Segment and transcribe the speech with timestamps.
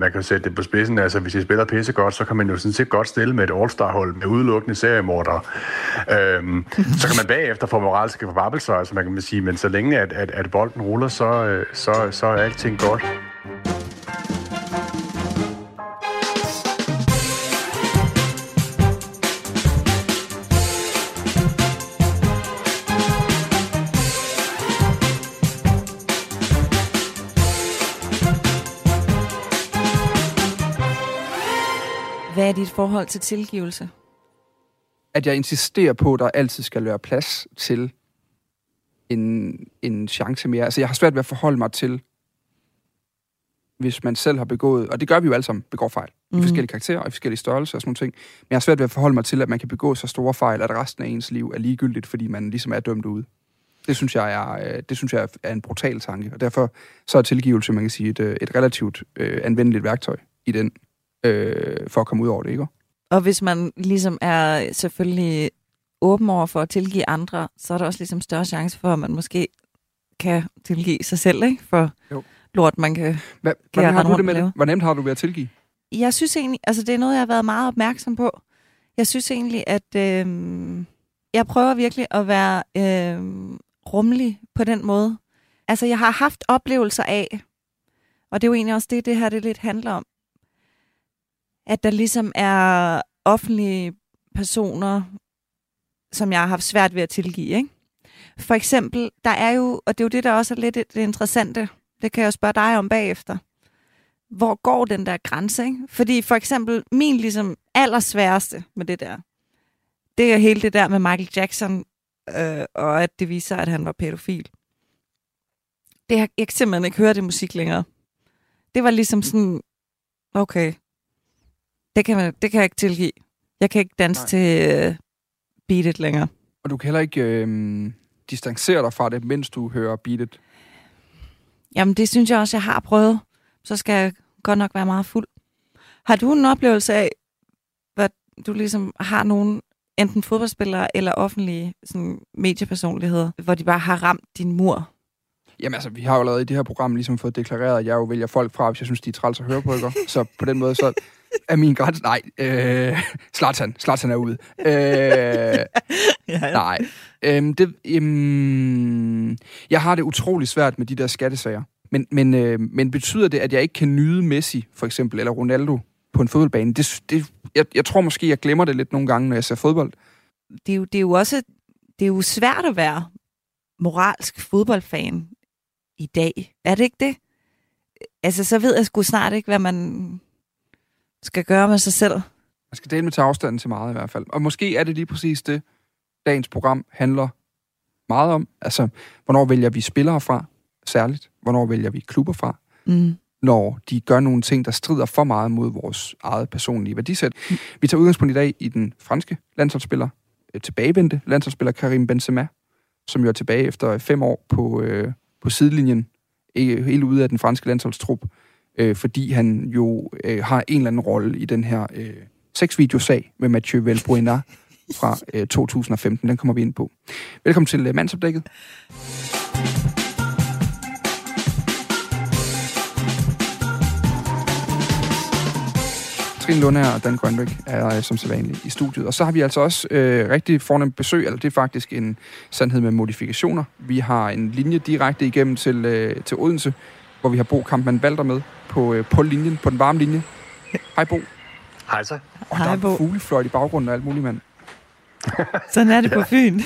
[0.00, 2.48] Man kan sætte det på spidsen, altså hvis I spiller pisse godt, så kan man
[2.48, 5.40] jo sådan set godt stille med et All-Star-hold med udelukkende seriemordere.
[6.10, 6.66] Øhm,
[7.00, 10.12] så kan man bagefter få moralske forbabelser, altså man kan sige, men så længe at,
[10.12, 13.02] at, at bolden ruller, så, øh, så, så er alting godt.
[32.78, 33.88] Forhold til tilgivelse?
[35.14, 37.92] At jeg insisterer på, at der altid skal være plads til
[39.08, 40.64] en, en chance mere.
[40.64, 42.02] Altså, jeg har svært ved at forholde mig til,
[43.78, 46.08] hvis man selv har begået, og det gør vi jo alle sammen, begår fejl.
[46.30, 46.38] Mm.
[46.38, 48.14] I forskellige karakterer og i forskellige størrelser og sådan nogle ting.
[48.40, 50.34] Men jeg har svært ved at forholde mig til, at man kan begå så store
[50.34, 53.24] fejl, at resten af ens liv er ligegyldigt, fordi man ligesom er dømt ude.
[53.86, 56.72] Det synes jeg er, øh, det synes jeg er en brutal tanke, og derfor
[57.06, 60.16] så er tilgivelse, man kan sige, et, øh, et relativt øh, anvendeligt værktøj
[60.46, 60.72] i den,
[61.24, 62.66] øh, for at komme ud over det, ikke?
[63.10, 65.50] Og hvis man ligesom er selvfølgelig
[66.00, 68.98] åben over for at tilgive andre, så er der også ligesom større chance for, at
[68.98, 69.48] man måske
[70.20, 71.64] kan tilgive sig selv, ikke?
[71.64, 72.22] For Jo.
[72.54, 73.16] lort, man kan...
[73.42, 74.52] Hva, Kan hvordan har du det med det?
[74.56, 75.48] Hvor nemt har du ved at tilgive?
[75.92, 78.40] Jeg synes egentlig, altså det er noget, jeg har været meget opmærksom på.
[78.96, 80.26] Jeg synes egentlig, at øh,
[81.34, 83.20] jeg prøver virkelig at være øh,
[83.92, 85.18] rummelig på den måde.
[85.68, 87.40] Altså jeg har haft oplevelser af,
[88.30, 90.04] og det er jo egentlig også det, det her det lidt handler om,
[91.68, 93.92] at der ligesom er offentlige
[94.34, 95.02] personer,
[96.12, 97.56] som jeg har haft svært ved at tilgive.
[97.56, 97.68] Ikke?
[98.38, 100.96] For eksempel, der er jo, og det er jo det, der også er lidt det
[100.96, 101.68] interessante,
[102.02, 103.38] det kan jeg jo spørge dig om bagefter.
[104.30, 105.64] Hvor går den der grænse?
[105.64, 105.78] Ikke?
[105.88, 109.16] Fordi for eksempel, min ligesom allersværeste med det der,
[110.18, 111.84] det er hele det der med Michael Jackson,
[112.36, 114.48] øh, og at det viser, at han var pædofil.
[116.10, 117.84] Det har, jeg kan simpelthen ikke høre det musik længere.
[118.74, 119.60] Det var ligesom sådan,
[120.34, 120.72] okay,
[121.96, 123.10] det kan, man, det kan jeg ikke tilgive.
[123.60, 124.28] Jeg kan ikke danse Nej.
[124.28, 124.96] til uh,
[125.68, 126.28] Beat It længere.
[126.64, 127.90] Og du kan heller ikke øh,
[128.30, 130.40] distancere dig fra det, mens du hører Beat It.
[131.76, 133.20] Jamen, det synes jeg også, jeg har prøvet.
[133.64, 134.12] Så skal jeg
[134.42, 135.26] godt nok være meget fuld.
[136.04, 137.10] Har du en oplevelse af,
[137.94, 138.08] hvad
[138.46, 139.62] du ligesom har nogen,
[139.98, 144.90] enten fodboldspillere eller offentlige sådan, mediepersonligheder, hvor de bare har ramt din mur?
[145.60, 147.94] Jamen altså, vi har jo allerede i det her program ligesom fået deklareret, at jeg
[147.94, 149.92] jo vælger folk fra, hvis jeg synes, de er træls at høre på, ikke?
[150.06, 150.92] Så på den måde, så
[151.48, 152.02] er min grænse...
[152.02, 153.02] Nej, øh,
[153.34, 153.76] Zlatan.
[153.80, 154.36] Zlatan er ude.
[154.58, 154.66] Øh,
[156.28, 156.78] Ja, nej.
[157.22, 159.36] Øhm, det, øhm,
[159.70, 161.62] jeg har det utrolig svært med de der skattesager.
[161.92, 165.32] Men, men, øh, men betyder det, at jeg ikke kan nyde Messi, for eksempel, eller
[165.32, 165.78] Ronaldo
[166.12, 166.74] på en fodboldbane?
[166.74, 169.54] Det, det, jeg, jeg tror måske, jeg glemmer det lidt nogle gange, når jeg ser
[169.54, 169.92] fodbold.
[170.66, 171.42] det, er jo, det er jo også
[171.98, 173.04] det er jo svært at være
[173.78, 175.28] moralsk fodboldfan
[175.98, 176.54] i dag.
[176.64, 177.16] Er det ikke det?
[178.22, 180.20] Altså, så ved jeg sgu snart ikke, hvad man
[181.22, 182.12] skal gøre med sig selv.
[182.70, 184.24] Man skal dele med tage afstanden til meget i hvert fald.
[184.28, 185.62] Og måske er det lige præcis det,
[186.26, 187.28] dagens program handler
[188.08, 188.48] meget om.
[188.60, 188.88] Altså,
[189.24, 190.44] hvornår vælger vi spillere fra,
[190.86, 191.30] særligt?
[191.42, 192.58] Hvornår vælger vi klubber fra?
[192.86, 193.14] Mm.
[193.42, 197.32] når de gør nogle ting, der strider for meget mod vores eget personlige værdisæt.
[197.80, 200.08] Vi tager udgangspunkt i dag i den franske landsholdsspiller,
[200.54, 202.46] øh, tilbagevendte landsholdsspiller Karim Benzema,
[203.08, 205.12] som jo er tilbage efter fem år på, øh,
[205.42, 206.06] på sidelinjen,
[206.56, 208.24] helt ude af den franske landsholdstrup,
[208.78, 212.14] øh, fordi han jo øh, har en eller anden rolle i den her øh,
[212.54, 214.40] sexvideosag med Mathieu Valbuena
[214.94, 216.28] fra øh, 2015.
[216.28, 216.90] Den kommer vi ind på.
[217.44, 218.42] Velkommen til øh, mandsopdækket.
[226.48, 229.06] Trine Lunde og Dan Grønbæk er øh, som sædvanligt i studiet.
[229.06, 232.18] Og så har vi altså også øh, rigtig fornemt besøg, eller det er faktisk en
[232.50, 233.64] sandhed med modifikationer.
[233.78, 236.74] Vi har en linje direkte igennem til, øh, til Odense,
[237.20, 240.22] hvor vi har Bo Kampmann Valder med på, øh, på linjen, på den varme linje.
[240.96, 241.20] Hej Bo.
[241.90, 242.18] Hej så.
[242.50, 242.92] Og Hej, der Bo.
[242.92, 244.40] er fuglefløjt i baggrunden og alt muligt, mand.
[245.72, 246.60] Sådan er det på Fyn.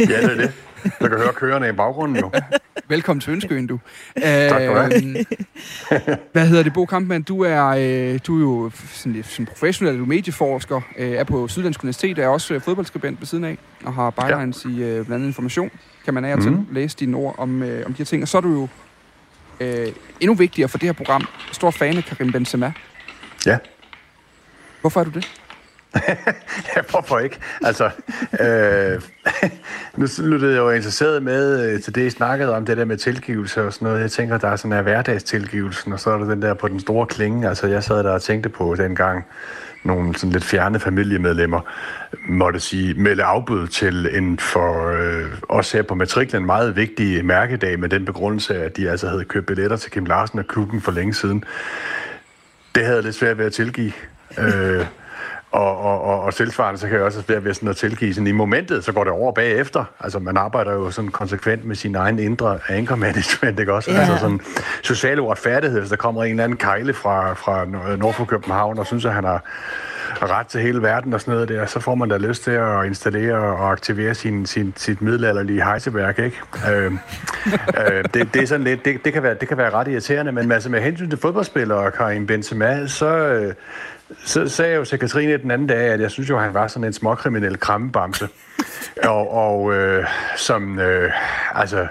[0.00, 0.52] Ja, det er det.
[0.84, 2.30] Du kan høre kørende i baggrunden jo.
[2.88, 3.78] Velkommen til Ønskeøen, du.
[4.16, 5.18] Tak skal du have.
[5.18, 7.22] Øh, Hvad hedder det, Bo Kampmann?
[7.22, 11.24] Du er, øh, du er jo sådan, lidt sådan professionel, du er medieforsker, øh, er
[11.24, 14.70] på Syddansk Universitet, er også øh, fodboldskribent ved siden af, og har bylines ja.
[14.70, 15.70] i øh, blandt andet information,
[16.04, 16.66] kan man af og til Mhm.
[16.72, 18.22] læse dine ord om, øh, om de her ting.
[18.22, 18.68] Og så er du jo
[19.60, 22.72] øh, endnu vigtigere for det her program, stor fan af Karim Benzema.
[23.46, 23.58] Ja.
[24.80, 25.28] Hvorfor er du det?
[26.76, 27.38] Ja, hvorfor ikke?
[27.64, 27.90] Altså,
[28.40, 29.02] øh,
[29.96, 32.96] nu lyttede jeg jo interesseret med øh, til det, I snakkede om, det der med
[32.96, 34.00] tilgivelse og sådan noget.
[34.00, 36.80] Jeg tænker, der er sådan en hverdagstilgivelsen, og så er der den der på den
[36.80, 37.48] store klinge.
[37.48, 39.24] Altså, jeg sad der og tænkte på dengang,
[39.84, 41.60] nogle sådan lidt fjerne familiemedlemmer
[42.28, 47.78] måtte sige, melde afbud til en for øh, os her på matriklen meget vigtig mærkedag
[47.78, 50.92] med den begrundelse, at de altså havde købt billetter til Kim Larsen og klubben for
[50.92, 51.44] længe siden
[52.78, 53.92] det havde jeg lidt svært ved at tilgive.
[54.38, 54.86] Øh,
[55.50, 58.26] og, og, og, og tilsvarende, så kan jeg også være ved sådan at tilgive sådan
[58.26, 59.84] i momentet, så går det over bagefter.
[60.00, 63.90] Altså, man arbejder jo sådan konsekvent med sin egen indre anger management, ikke også?
[63.90, 63.98] Ja.
[63.98, 64.40] Altså sådan
[64.82, 67.64] social uretfærdighed, hvis der kommer en eller anden kejle fra, fra
[67.96, 69.42] nord for København, og synes, at han har
[70.22, 72.86] ret til hele verden og sådan noget der, så får man da lyst til at
[72.86, 76.40] installere og aktivere sin, sin, sit middelalderlige hejseværk, ikke?
[76.72, 79.88] Øh, øh, det, det, er sådan lidt, det, det, kan være, det kan være ret
[79.88, 83.54] irriterende, men altså med hensyn til fodboldspillere og Karim Benzema, så, øh,
[84.24, 86.54] så sagde jeg jo til Katrine den anden dag, at jeg synes jo, at han
[86.54, 88.28] var sådan en småkriminel krammebamse.
[89.04, 90.06] og og øh,
[90.36, 91.12] som, øh,
[91.54, 91.86] altså,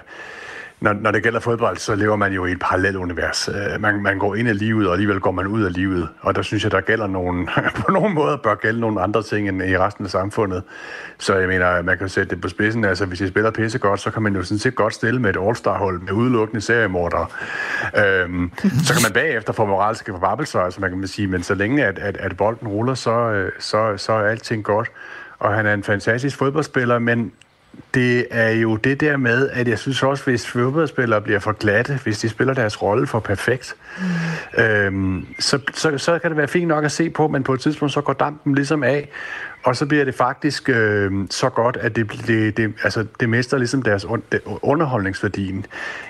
[0.79, 3.49] når, når det gælder fodbold, så lever man jo i et parallelt univers.
[3.49, 6.09] Øh, man, man går ind i livet, og alligevel går man ud af livet.
[6.21, 7.47] Og der synes jeg, der gælder nogle,
[7.85, 10.63] på nogle måder bør gælde nogle andre ting end i resten af samfundet.
[11.17, 12.85] Så jeg mener, man kan sætte det på spidsen.
[12.85, 15.29] Altså, hvis I spiller pisse godt, så kan man jo sådan set godt stille med
[15.29, 17.25] et all-star-hold med udelukkende seriemordere.
[17.97, 18.51] Øhm,
[18.83, 21.99] så kan man bagefter få moralske forbabelser, altså man kan sige, men så længe at,
[21.99, 24.91] at, at bolden ruller, så, øh, så, så er alting godt.
[25.39, 27.31] Og han er en fantastisk fodboldspiller, men
[27.93, 31.99] det er jo det der med, at jeg synes også, hvis fodboldspillere bliver for glatte,
[32.03, 33.75] hvis de spiller deres rolle for perfekt,
[34.57, 34.63] mm.
[34.63, 37.59] øhm, så, så, så kan det være fint nok at se på, men på et
[37.59, 39.09] tidspunkt så går dampen ligesom af,
[39.63, 43.57] og så bliver det faktisk øh, så godt, at det, det, det, altså, det mister
[43.57, 45.65] ligesom deres un, det, underholdningsværdien.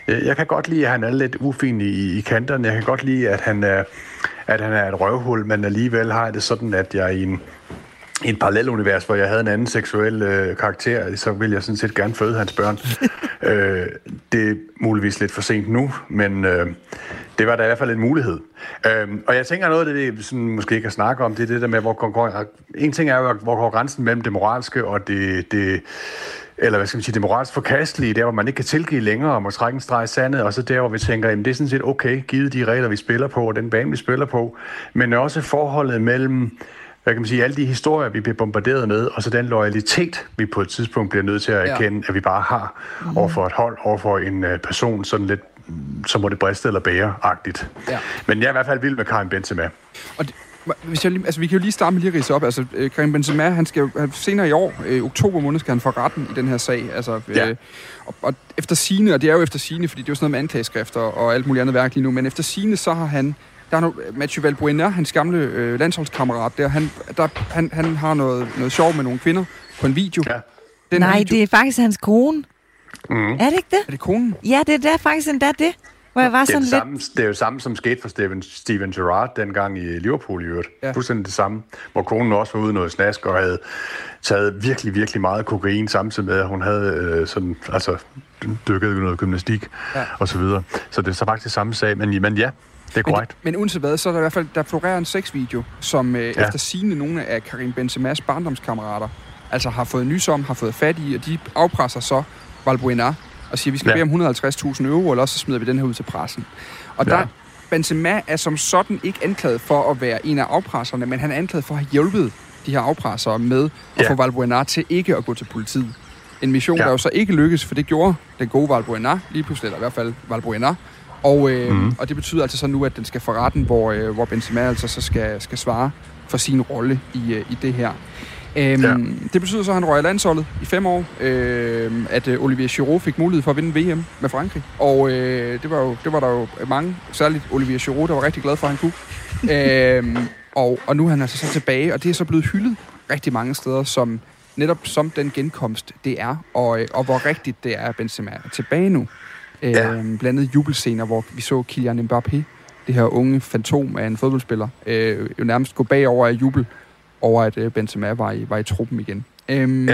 [0.07, 2.67] Jeg kan godt lide, at han er lidt ufin i, i kanterne.
[2.67, 3.83] Jeg kan godt lide, at han er,
[4.47, 7.41] at han er et røvhul, men alligevel har jeg det sådan, at jeg i en
[8.25, 11.77] i et parallelunivers, hvor jeg havde en anden seksuel øh, karakter, så ville jeg sådan
[11.77, 12.79] set gerne føde hans børn.
[13.51, 13.87] øh,
[14.31, 16.67] det er muligvis lidt for sent nu, men øh,
[17.39, 18.39] det var da i hvert fald en mulighed.
[18.85, 21.43] Øh, og jeg tænker noget af det, vi sådan, måske ikke kan snakke om, det
[21.43, 24.31] er det der med, hvor konkurren- en ting er jo, hvor går grænsen mellem det
[24.31, 25.81] moralske og det, det
[26.57, 29.31] eller hvad skal man sige, det moralsk forkastelige, der hvor man ikke kan tilgive længere
[29.31, 31.51] og må trække en streg i sandet, og så der hvor vi tænker, jamen det
[31.51, 34.25] er sådan set okay, givet de regler, vi spiller på, og den bane, vi spiller
[34.25, 34.57] på,
[34.93, 36.57] men også forholdet mellem
[37.07, 40.25] hvad kan man sige, alle de historier, vi bliver bombarderet med, og så den loyalitet,
[40.37, 42.03] vi på et tidspunkt bliver nødt til at erkende, ja.
[42.07, 43.17] at vi bare har mm.
[43.17, 45.39] over for et hold, over for en uh, person, sådan lidt,
[46.07, 47.69] så må det briste eller bære-agtigt.
[47.89, 47.99] Ja.
[48.25, 49.69] Men jeg er i hvert fald vild med Karim Benzema.
[50.17, 50.35] Og det,
[50.83, 52.43] hvis jeg altså, vi kan jo lige starte med lige at rise op.
[52.43, 55.81] Altså, øh, Karim Benzema, han skal jo senere i år, øh, oktober måned, skal han
[55.81, 56.83] få retten i den her sag.
[56.95, 57.49] Altså, Ja.
[57.49, 57.55] øh,
[58.05, 60.23] og, og, efter sine, og det er jo efter sine, fordi det er jo sådan
[60.23, 63.05] noget med anklageskrifter og alt muligt andet værk lige nu, men efter sine, så har
[63.05, 63.35] han
[63.71, 68.13] der er no, Mathieu Valbuena, hans gamle øh, landsholdskammerat der, han, der, han, han har
[68.13, 69.45] noget, noget sjov med nogle kvinder
[69.81, 70.23] på en video.
[70.27, 70.39] Ja.
[70.91, 72.43] Den Nej, video, det er faktisk hans kone.
[73.09, 73.31] Mm.
[73.31, 73.79] Er det ikke det?
[73.87, 74.35] Er det konen?
[74.45, 75.75] Ja, det er der faktisk endda det.
[76.13, 76.81] Hvor jeg var Det er, sådan det, lidt...
[76.81, 80.45] samme, det er jo samme, som skete for Steven, Steven Gerrard dengang i Liverpool i
[80.45, 80.67] øvrigt.
[80.83, 80.91] Ja.
[80.91, 81.63] Fuldstændig det samme.
[81.93, 83.59] Hvor konen også var ude noget snask og havde
[84.21, 87.97] taget virkelig, virkelig meget kokain, samtidig med, at hun havde øh, sådan, altså,
[88.67, 90.05] dykket i noget gymnastik ja.
[90.19, 90.63] og så videre.
[90.89, 92.49] Så det er så faktisk samme sag, men, men ja,
[92.87, 93.37] det er Men, korrekt.
[93.43, 96.21] men uanset hvad, så er der i hvert fald, der florerer en sexvideo, som øh,
[96.37, 96.45] ja.
[96.45, 99.07] Efter sine nogle af Karim Benzema's barndomskammerater,
[99.51, 102.23] altså har fået nys om, har fået fat i, og de afpresser så
[102.65, 103.13] Valbuena
[103.51, 104.03] og siger, vi skal ja.
[104.05, 106.45] Bede om 150.000 euro, eller også så smider vi den her ud til pressen.
[106.97, 107.11] Og Ja.
[107.11, 107.25] der,
[107.69, 111.35] Benzema er som sådan ikke anklaget for at være en af afpresserne, men han er
[111.35, 112.33] anklaget for at have hjulpet
[112.65, 114.11] de her afpressere med at Ja.
[114.11, 115.93] få Valbuena til ikke at gå til politiet.
[116.41, 116.83] En mission, ja.
[116.83, 119.79] Der jo så ikke lykkedes, for det gjorde den gode Valbuena lige pludselig, eller i
[119.79, 120.75] hvert fald Valbuena.
[121.23, 121.95] Og, øh, mm.
[121.99, 124.61] og det betyder altså så nu, at den skal for retten, hvor, øh, hvor Benzema
[124.61, 125.91] altså så skal, skal svare
[126.27, 127.91] for sin rolle i, øh, i det her.
[128.55, 128.95] Øhm, ja.
[129.33, 132.99] Det betyder så, at han røg landsholdet i fem år, øh, at øh, Olivier Giroud
[132.99, 134.63] fik mulighed for at vinde VM med Frankrig.
[134.79, 138.23] Og øh, det, var jo, det var der jo mange, særligt Olivier Giroud, der var
[138.23, 138.93] rigtig glad for, at han kunne.
[139.97, 140.17] øhm,
[140.55, 142.75] og, og nu er han altså så tilbage, og det er så blevet hyldet
[143.11, 144.19] rigtig mange steder, som
[144.55, 148.31] netop som den genkomst, det er, og, øh, og hvor rigtigt det er, at Benzema
[148.31, 149.07] er tilbage nu.
[149.61, 149.91] Øh, Ja.
[150.01, 152.37] Blandt andet jubelscener, hvor vi så Kylian Mbappé,
[152.87, 156.65] det her unge fantom af en fodboldspiller, øh, jo nærmest gå bagover af jubel
[157.21, 159.25] over, at øh, Benzema var i, var i truppen igen.
[159.49, 159.93] Øhm, Ja.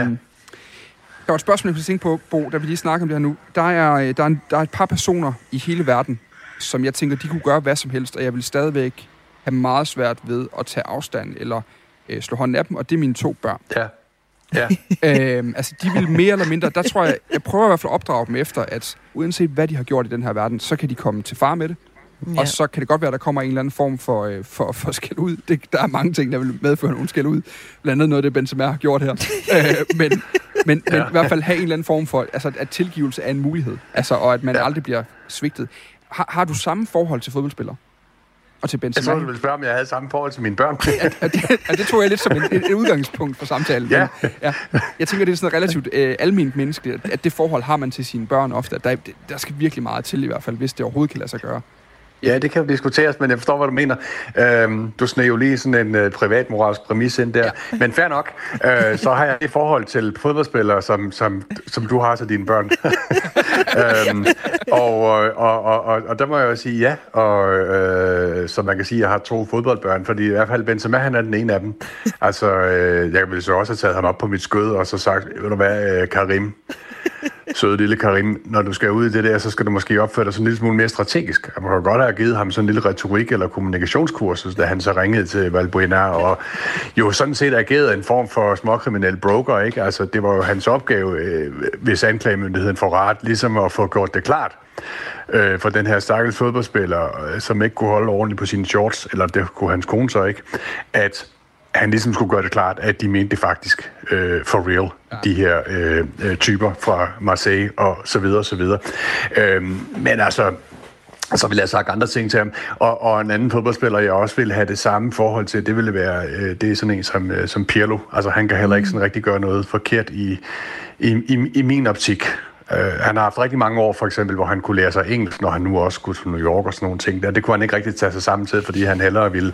[1.26, 3.16] Der var et spørgsmål, jeg kunne tænke på, Bo, da vi lige snakker om det
[3.16, 3.36] her nu.
[3.56, 6.20] Der er, øh, der, er en, der er et par personer i hele verden,
[6.60, 9.08] som jeg tænker, de kunne gøre hvad som helst, og jeg vil stadigvæk
[9.44, 11.62] have meget svært ved at tage afstand eller
[12.10, 13.62] øh, slå hånden af dem, og det er mine to børn.
[13.76, 13.88] Ja.
[14.56, 14.68] Ja.
[15.38, 16.70] øhm, altså, de vil mere eller mindre...
[16.76, 19.68] Der tror jeg, jeg prøver i hvert fald at opdrage dem efter, at uanset hvad
[19.68, 21.76] de har gjort i den her verden, så kan de komme til far med det.
[22.36, 22.40] Ja.
[22.40, 24.44] Og så kan det godt være, at der kommer en eller anden form for, øh,
[24.44, 25.38] for, for skæld ud.
[25.48, 27.42] Det, der er mange ting, der vil medføre nogle skæld ud.
[27.82, 29.12] Blandt andet noget af det, Benzema har gjort her.
[29.56, 30.22] øh, men, men,
[30.66, 31.08] men Ja.
[31.08, 33.78] i hvert fald have en eller anden form for, altså at tilgivelse er en mulighed.
[33.94, 34.66] Altså, og at man Ja.
[34.66, 35.68] aldrig bliver svigtet.
[36.10, 37.76] Har, har du samme forhold til fodboldspillere?
[38.64, 39.14] Og til Jeg Benzema?
[39.14, 40.76] tror, du ville spørge, om jeg havde samme forhold til mine børn.
[41.22, 43.90] Og det, og det tog jeg lidt som et, et, udgangspunkt for samtalen.
[43.90, 44.08] Ja.
[44.22, 44.54] Men, ja.
[45.00, 47.92] Jeg tænker, det er sådan relativt øh, almindeligt menneskeligt, at- at det forhold har man
[47.92, 48.76] til sine børn ofte.
[48.76, 48.96] At der,
[49.30, 51.62] der skal virkelig meget til i hvert fald, hvis det overhovedet kan lade sig gøre.
[52.24, 53.96] Ja, det kan jo diskuteres, men jeg forstår, hvad du mener.
[54.38, 57.44] Øhm, du sned jo lige sådan en uh, privat moralsk præmis ind der.
[57.44, 57.78] Ja.
[57.80, 62.00] Men fair nok, øh, så har jeg et forhold til fodboldspillere, som, som, som du
[62.00, 62.66] har til dine børn.
[64.10, 64.26] øhm,
[64.72, 65.00] og,
[65.36, 68.86] og, og, og, og der må jeg jo sige ja, og øh, så man kan
[68.86, 71.54] sige, at jeg har to fodboldbørn, fordi i hvert fald Benzema, han er den ene
[71.54, 71.74] af dem.
[72.22, 74.98] Altså, øh, jeg ville så også have taget ham op på mit skød, og så
[74.98, 76.54] sagt, ved du hvad, øh, Karim,
[77.56, 80.26] søde lille Karim, når du skal ud i det der, så skal du måske opføre
[80.26, 81.62] dig sådan en lille smule mere strategisk.
[81.62, 84.92] Man kan godt have givet ham sådan en lille retorik eller kommunikationskursus, da han så
[84.92, 86.38] ringede til Valbuena, og
[86.98, 89.84] jo sådan set agerede en form for småkriminel broker, ikke?
[89.84, 94.14] Altså, det var jo hans opgave, øh, hvis anklagemyndigheden får ret, ligesom at få gjort
[94.14, 94.58] det klart
[95.30, 99.08] øh, for den her stakkels fodboldspiller, øh, som ikke kunne holde ordentligt på sine shorts,
[99.12, 100.42] eller det kunne hans kone så ikke,
[100.94, 101.28] at
[101.76, 105.18] han ligesom skulle gøre det klart, at de mente det faktisk øh, for real, ja.
[105.24, 108.80] de her øh, øh, typer fra Marseille og så videre og så videre.
[109.38, 109.64] Øh,
[109.98, 110.52] men altså,
[111.36, 112.52] så ville jeg have sagt andre ting til ham.
[112.80, 115.94] Og, og en anden fodboldspiller, jeg også ville have det samme forhold til, det ville
[115.94, 117.98] være, øh, det er sådan en som, øh, som Pirlo.
[118.14, 120.40] Altså han kan heller ikke sådan rigtig gøre noget forkert i,
[121.00, 122.24] i, i, i min optik.
[122.72, 125.42] Uh, han har haft rigtig mange år, for eksempel, hvor han kunne lære sig engelsk,
[125.42, 127.24] når han nu også skulle til New York og sådan nogle ting.
[127.24, 127.32] Der.
[127.32, 129.54] Det kunne han ikke rigtig tage sig sammen til, fordi han hellere ville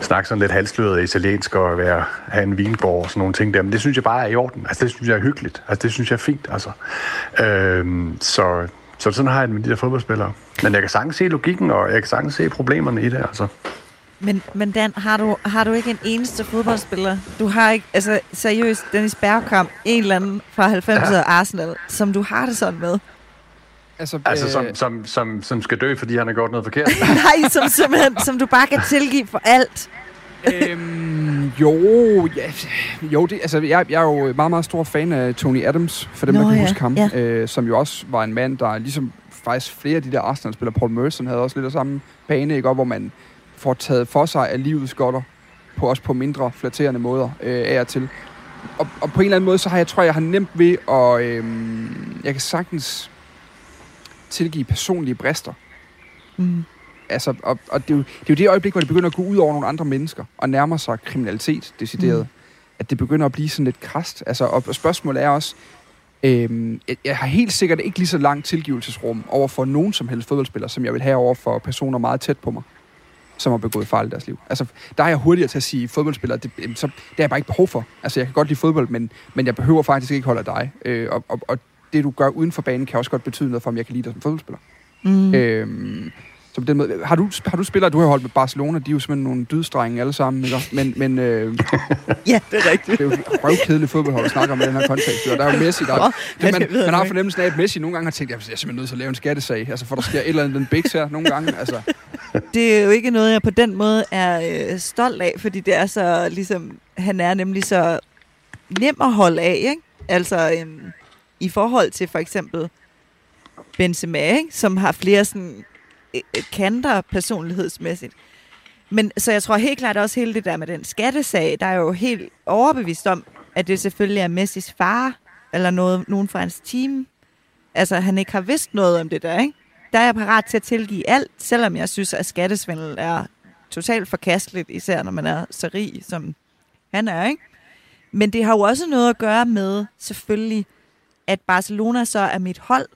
[0.00, 3.62] snakke sådan lidt halsløret italiensk og være, have en vingård og sådan nogle ting der.
[3.62, 4.66] Men det synes jeg bare er i orden.
[4.68, 5.62] Altså, det synes jeg er hyggeligt.
[5.68, 6.48] Altså, det synes jeg er fint.
[6.52, 6.70] Altså.
[7.38, 8.68] Uh, så,
[8.98, 10.32] så sådan har jeg det med de der fodboldspillere.
[10.62, 13.46] Men jeg kan sagtens se logikken, og jeg kan sagtens se problemerne i det, altså.
[14.22, 17.16] Men, men Dan, har du, har du ikke en eneste fodboldspiller?
[17.38, 21.22] Du har ikke, altså seriøst, Dennis Bergkamp, en eller anden fra 90'erne ja.
[21.22, 22.98] Arsenal, som du har det sådan med?
[23.98, 24.52] Altså, altså øh...
[24.52, 26.88] som, som, som, som skal dø, fordi han har gjort noget forkert?
[27.00, 29.90] Nej, som, som, som du bare kan tilgive for alt.
[30.54, 31.72] øhm, jo,
[32.36, 32.52] ja,
[33.02, 36.26] jo det, altså, jeg, jeg er jo meget, meget stor fan af Tony Adams, for
[36.26, 37.10] dem, Nå, der kan ja, huske ham, ja.
[37.14, 39.12] øh, som jo også var en mand, der ligesom
[39.44, 42.68] faktisk flere af de der Arsenal-spillere, Paul Merson havde også lidt af samme bane, ikke?
[42.68, 43.12] Og hvor man
[43.62, 45.22] får taget for sig af livets godter,
[45.76, 48.08] på også på mindre flatterende måder øh, af og til.
[48.78, 50.48] Og, og på en eller anden måde, så har jeg, tror jeg, jeg har nemt
[50.54, 51.20] ved at...
[51.20, 51.44] Øh,
[52.24, 53.10] jeg kan sagtens
[54.30, 55.52] tilgive personlige brister.
[56.36, 56.64] Mm.
[57.08, 59.14] Altså, og, og det, er jo, det er jo det øjeblik, hvor det begynder at
[59.14, 62.20] gå ud over nogle andre mennesker, og nærmer sig kriminalitet, decideret.
[62.20, 62.40] Mm.
[62.78, 64.22] At det begynder at blive sådan lidt krast.
[64.26, 65.54] Altså, og, og spørgsmålet er også,
[66.22, 70.08] øh, jeg, jeg har helt sikkert ikke lige så langt tilgivelsesrum over for nogen som
[70.08, 72.62] helst fodboldspiller, som jeg vil have over for personer meget tæt på mig
[73.42, 74.38] som har begået fejl i deres liv.
[74.50, 74.66] Altså,
[74.98, 77.46] der er jeg hurtigere til at sige, fodboldspillere, det, så, det har jeg bare ikke
[77.46, 77.84] behov for.
[78.02, 80.72] Altså, jeg kan godt lide fodbold, men, men jeg behøver faktisk ikke holde af dig.
[80.84, 81.58] Øh, og, og, og
[81.92, 83.92] det, du gør uden for banen, kan også godt betyde noget for, om jeg kan
[83.92, 84.58] lide dig som fodboldspiller.
[85.02, 85.34] Mm.
[85.34, 85.68] Øh,
[86.54, 88.90] så på den måde, har du, har du spillere, du har holdt med Barcelona, de
[88.90, 90.56] er jo simpelthen nogle dydstrenge alle sammen, ikke?
[90.72, 91.58] Men, men øh,
[92.26, 92.98] ja, det er rigtigt.
[92.98, 95.26] Det er jo røvkedeligt fodboldhold at snakke om i den her kontekst.
[95.32, 97.78] Og der er jo Messi, der, oh, det, man, man har fornemmelsen af, at Messi
[97.78, 99.94] nogle gange har tænkt, jeg er simpelthen nødt til at lave en skattesag, altså for
[99.94, 101.58] der sker et eller andet den biks her nogle gange.
[101.58, 101.80] Altså.
[102.54, 105.74] Det er jo ikke noget, jeg på den måde er øh, stolt af, fordi det
[105.74, 108.00] er så ligesom, han er nemlig så
[108.80, 109.82] nem at holde af, ikke?
[110.08, 110.66] Altså øh,
[111.40, 112.68] i forhold til for eksempel
[113.78, 114.48] Benzema, ikke?
[114.50, 115.64] som har flere sådan
[116.14, 118.14] Øh, øh, kanter personlighedsmæssigt.
[118.90, 121.74] Men så jeg tror helt klart også hele det der med den skattesag, der er
[121.74, 125.18] jo helt overbevist om, at det selvfølgelig er Messis far,
[125.52, 127.06] eller noget, nogen fra hans team.
[127.74, 129.54] Altså, han ikke har vidst noget om det der, ikke?
[129.92, 133.26] Der er jeg parat til at tilgive alt, selvom jeg synes, at skattesvindel er
[133.70, 136.34] totalt forkasteligt, især når man er så rig, som
[136.94, 137.42] han er, ikke?
[138.12, 140.66] Men det har jo også noget at gøre med, selvfølgelig,
[141.26, 142.86] at Barcelona så er mit hold,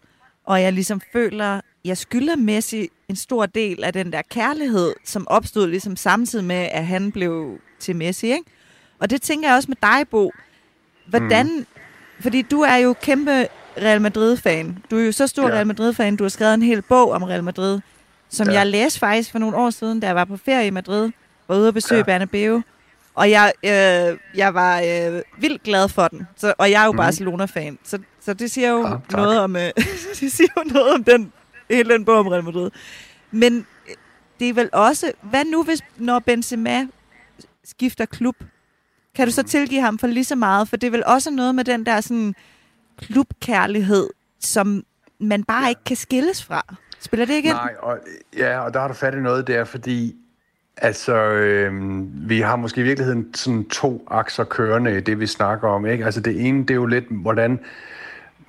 [0.44, 5.28] og jeg ligesom føler, jeg skylder Messi en stor del af den der kærlighed, som
[5.28, 8.44] opstod ligesom samtidig med, at han blev til Messi, ikke?
[8.98, 10.32] Og det tænker jeg også med dig, Bo.
[11.06, 11.46] Hvordan...
[11.46, 11.66] Mm.
[12.20, 13.46] Fordi du er jo kæmpe
[13.78, 14.78] Real Madrid-fan.
[14.90, 15.54] Du er jo så stor ja.
[15.54, 17.80] Real Madrid-fan, du har skrevet en hel bog om Real Madrid,
[18.28, 18.52] som ja.
[18.52, 21.10] jeg læste faktisk for nogle år siden, da jeg var på ferie i Madrid,
[21.48, 22.04] var ude og besøge ja.
[22.04, 22.62] Bernabeu.
[23.14, 26.26] Og jeg, øh, jeg var øh, vildt glad for den.
[26.36, 26.98] Så, og jeg er jo mm.
[26.98, 27.78] Barcelona-fan.
[27.84, 29.70] Så, så det siger jo ja, noget om øh,
[30.20, 31.32] det siger jo noget om den
[31.70, 32.70] hele den bog om Real Madrid.
[33.30, 33.94] Men øh,
[34.40, 36.86] det er vel også, hvad nu hvis, når Benzema
[37.64, 38.36] skifter klub?
[39.14, 40.68] Kan du så tilgive ham for lige så meget?
[40.68, 42.34] For det er vel også noget med den der sådan
[42.98, 44.08] klubkærlighed,
[44.40, 44.84] som
[45.20, 46.74] man bare ikke kan skilles fra.
[47.00, 47.98] Spiller det ikke Nej, og,
[48.36, 50.16] ja, og der har du fat i noget der, fordi
[50.76, 51.72] altså, øh,
[52.28, 55.86] vi har måske i virkeligheden sådan to akser kørende i det, vi snakker om.
[55.86, 56.04] Ikke?
[56.04, 57.60] Altså det ene, det er jo lidt, hvordan,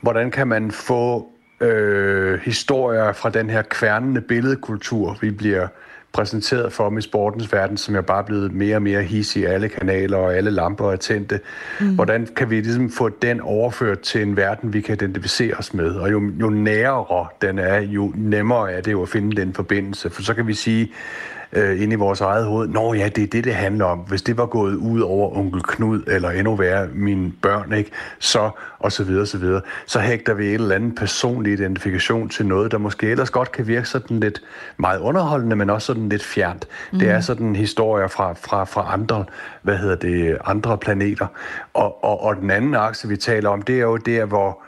[0.01, 5.67] hvordan kan man få øh, historier fra den her kværnende billedkultur, vi bliver
[6.13, 9.45] præsenteret for i sportens verden, som jeg bare er blevet mere og mere hissig i
[9.45, 11.39] alle kanaler, og alle lamper er tændte.
[11.79, 11.95] Mm.
[11.95, 15.95] Hvordan kan vi ligesom få den overført til en verden, vi kan identificere os med?
[15.95, 20.09] Og jo, jo nærere den er, jo nemmere er det jo at finde den forbindelse.
[20.09, 20.91] For så kan vi sige,
[21.53, 23.99] øh, inde i vores eget hoved, Nå ja, det er det, det handler om.
[23.99, 27.91] Hvis det var gået ud over onkel Knud, eller endnu værre, mine børn, ikke?
[28.19, 28.49] så
[28.79, 29.61] og så videre, så videre.
[29.85, 33.67] Så hægter vi et eller andet personlig identifikation til noget, der måske ellers godt kan
[33.67, 34.41] virke sådan lidt
[34.77, 36.67] meget underholdende, men også sådan lidt fjernt.
[36.91, 36.99] Mm.
[36.99, 39.25] Det er sådan historier fra, fra, fra andre,
[39.61, 41.27] hvad hedder det, andre planeter.
[41.73, 44.63] Og, og, og den anden akse, vi taler om, det er jo der, hvor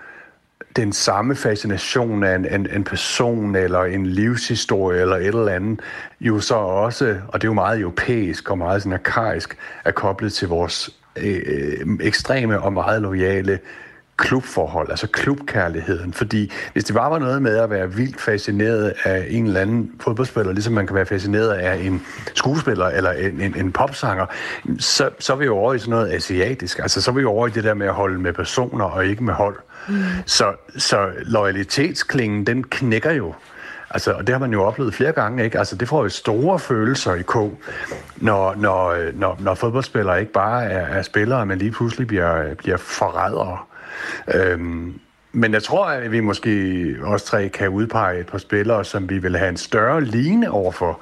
[0.75, 5.79] den samme fascination af en, en, en person eller en livshistorie eller et eller andet,
[6.21, 10.33] jo så også, og det er jo meget europæisk og meget sådan arkaisk, er koblet
[10.33, 13.59] til vores øh, øh ekstreme og meget lojale
[14.19, 16.13] klubforhold, altså klubkærligheden.
[16.13, 19.91] Fordi hvis det bare var noget med at være vildt fascineret af en eller anden
[20.01, 22.01] fodboldspiller, ligesom man kan være fascineret af en
[22.33, 24.25] skuespiller eller en, en, en popsanger,
[24.79, 26.79] så, så er vi jo over i sådan noget asiatisk.
[26.79, 29.05] Altså så er vi jo over i det der med at holde med personer og
[29.05, 29.55] ikke med hold.
[29.87, 29.95] Mm.
[30.25, 33.33] Så, så loyalitetsklingen, den knækker jo.
[33.89, 35.59] Altså, og det har man jo oplevet flere gange, ikke?
[35.59, 37.35] Altså, det får jo store følelser i K,
[38.17, 42.77] når, når, når, når fodboldspillere ikke bare er, er spillere, men lige pludselig bliver, bliver
[42.77, 43.57] forrædere.
[44.35, 44.99] Øhm,
[45.31, 49.17] men jeg tror, at vi måske også tre kan udpege et par spillere, som vi
[49.17, 50.99] vil have en større ligne overfor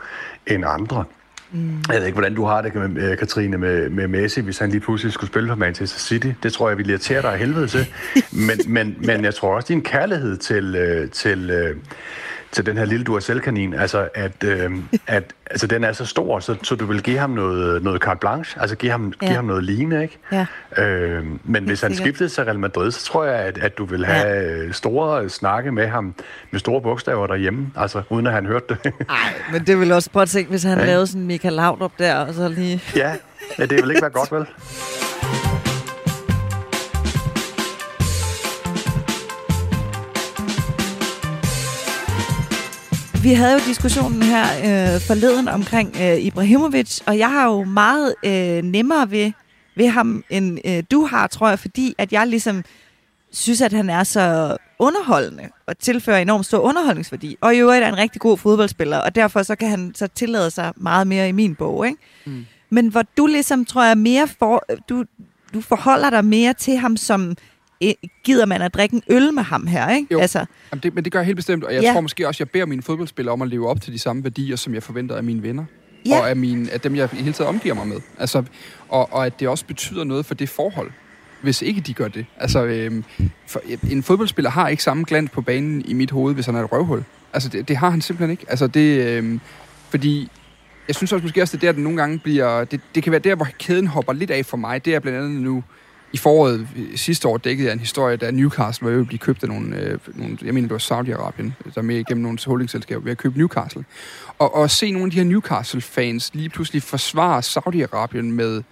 [0.47, 1.03] end andre.
[1.51, 1.81] Mm.
[1.89, 4.81] Jeg ved ikke, hvordan du har det, øh, Katrine, med, med Messi, hvis han lige
[4.81, 6.31] pludselig skulle spille for Manchester City.
[6.43, 7.87] Det tror jeg, vi irriterer dig af helvede til.
[8.47, 11.75] Men, men, men jeg tror også, din kærlighed til, øh, til, øh,
[12.51, 14.71] til den her lille Duracell-kanin, altså at, øh,
[15.07, 18.19] at altså, den er så stor, så, så du vil give ham noget, noget carte
[18.19, 19.25] blanche, altså give ham, ja.
[19.25, 20.17] give ham noget lignende, ikke?
[20.31, 20.45] Ja.
[20.83, 24.05] Øh, men hvis han skiftede til Real Madrid, så tror jeg, at, at du vil
[24.05, 24.71] have ja.
[24.71, 26.15] store snakke med ham
[26.51, 28.93] med store bogstaver derhjemme, altså uden at han hørte det.
[29.07, 29.17] Nej,
[29.51, 30.85] men det vil også prøve at tænke, hvis han ja.
[30.85, 32.81] lavede sådan Michael Laudrup der, og så lige...
[32.95, 33.15] ja,
[33.59, 34.45] ja, det vil ikke være godt, vel?
[43.23, 48.15] Vi havde jo diskussionen her øh, forleden omkring øh, Ibrahimovic, og jeg har jo meget
[48.25, 49.31] øh, nemmere ved,
[49.75, 52.63] ved ham, end øh, du har, tror jeg, fordi at jeg ligesom
[53.31, 57.37] synes, at han er så underholdende og tilfører enormt stor underholdningsværdi.
[57.41, 60.51] Og i øvrigt er en rigtig god fodboldspiller, og derfor så kan han så tillade
[60.51, 61.87] sig meget mere i min bog.
[61.87, 61.97] Ikke?
[62.25, 62.45] Mm.
[62.69, 65.03] Men hvor du ligesom, tror jeg, mere for, du,
[65.53, 67.35] du forholder dig mere til ham som
[68.23, 70.07] gider man at drikke en øl med ham her, ikke?
[70.11, 71.93] Jo, altså, Jamen det, men det gør jeg helt bestemt, og jeg ja.
[71.93, 74.55] tror måske også, jeg beder mine fodboldspillere om at leve op til de samme værdier,
[74.55, 75.65] som jeg forventer af mine venner.
[76.05, 76.19] Ja.
[76.19, 77.97] Og af, mine, af dem, jeg hele tiden omgiver mig med.
[78.19, 78.43] Altså,
[78.89, 80.91] og, og at det også betyder noget for det forhold,
[81.41, 82.25] hvis ikke de gør det.
[82.37, 83.03] Altså, øhm,
[83.47, 83.61] for,
[83.91, 86.71] en fodboldspiller har ikke samme glans på banen i mit hoved, hvis han er et
[86.71, 87.03] røvhul.
[87.33, 88.45] Altså, det, det har han simpelthen ikke.
[88.49, 89.07] Altså, det...
[89.07, 89.39] Øhm,
[89.89, 90.31] fordi
[90.87, 92.63] jeg synes også måske også, det er der, den nogle gange bliver...
[92.63, 94.85] Det, det kan være der, hvor kæden hopper lidt af for mig.
[94.85, 95.63] Det er blandt andet nu
[96.13, 99.49] i foråret sidste år dækkede jeg en historie, da Newcastle var jo blive købt af
[99.49, 103.17] nogle, øh, nogle jeg mener det var Saudi-Arabien, der med igennem nogle holdingselskaber ved at
[103.17, 103.85] købe Newcastle.
[104.39, 108.63] Og, og se nogle af de her Newcastle-fans lige pludselig forsvare Saudi-Arabien med,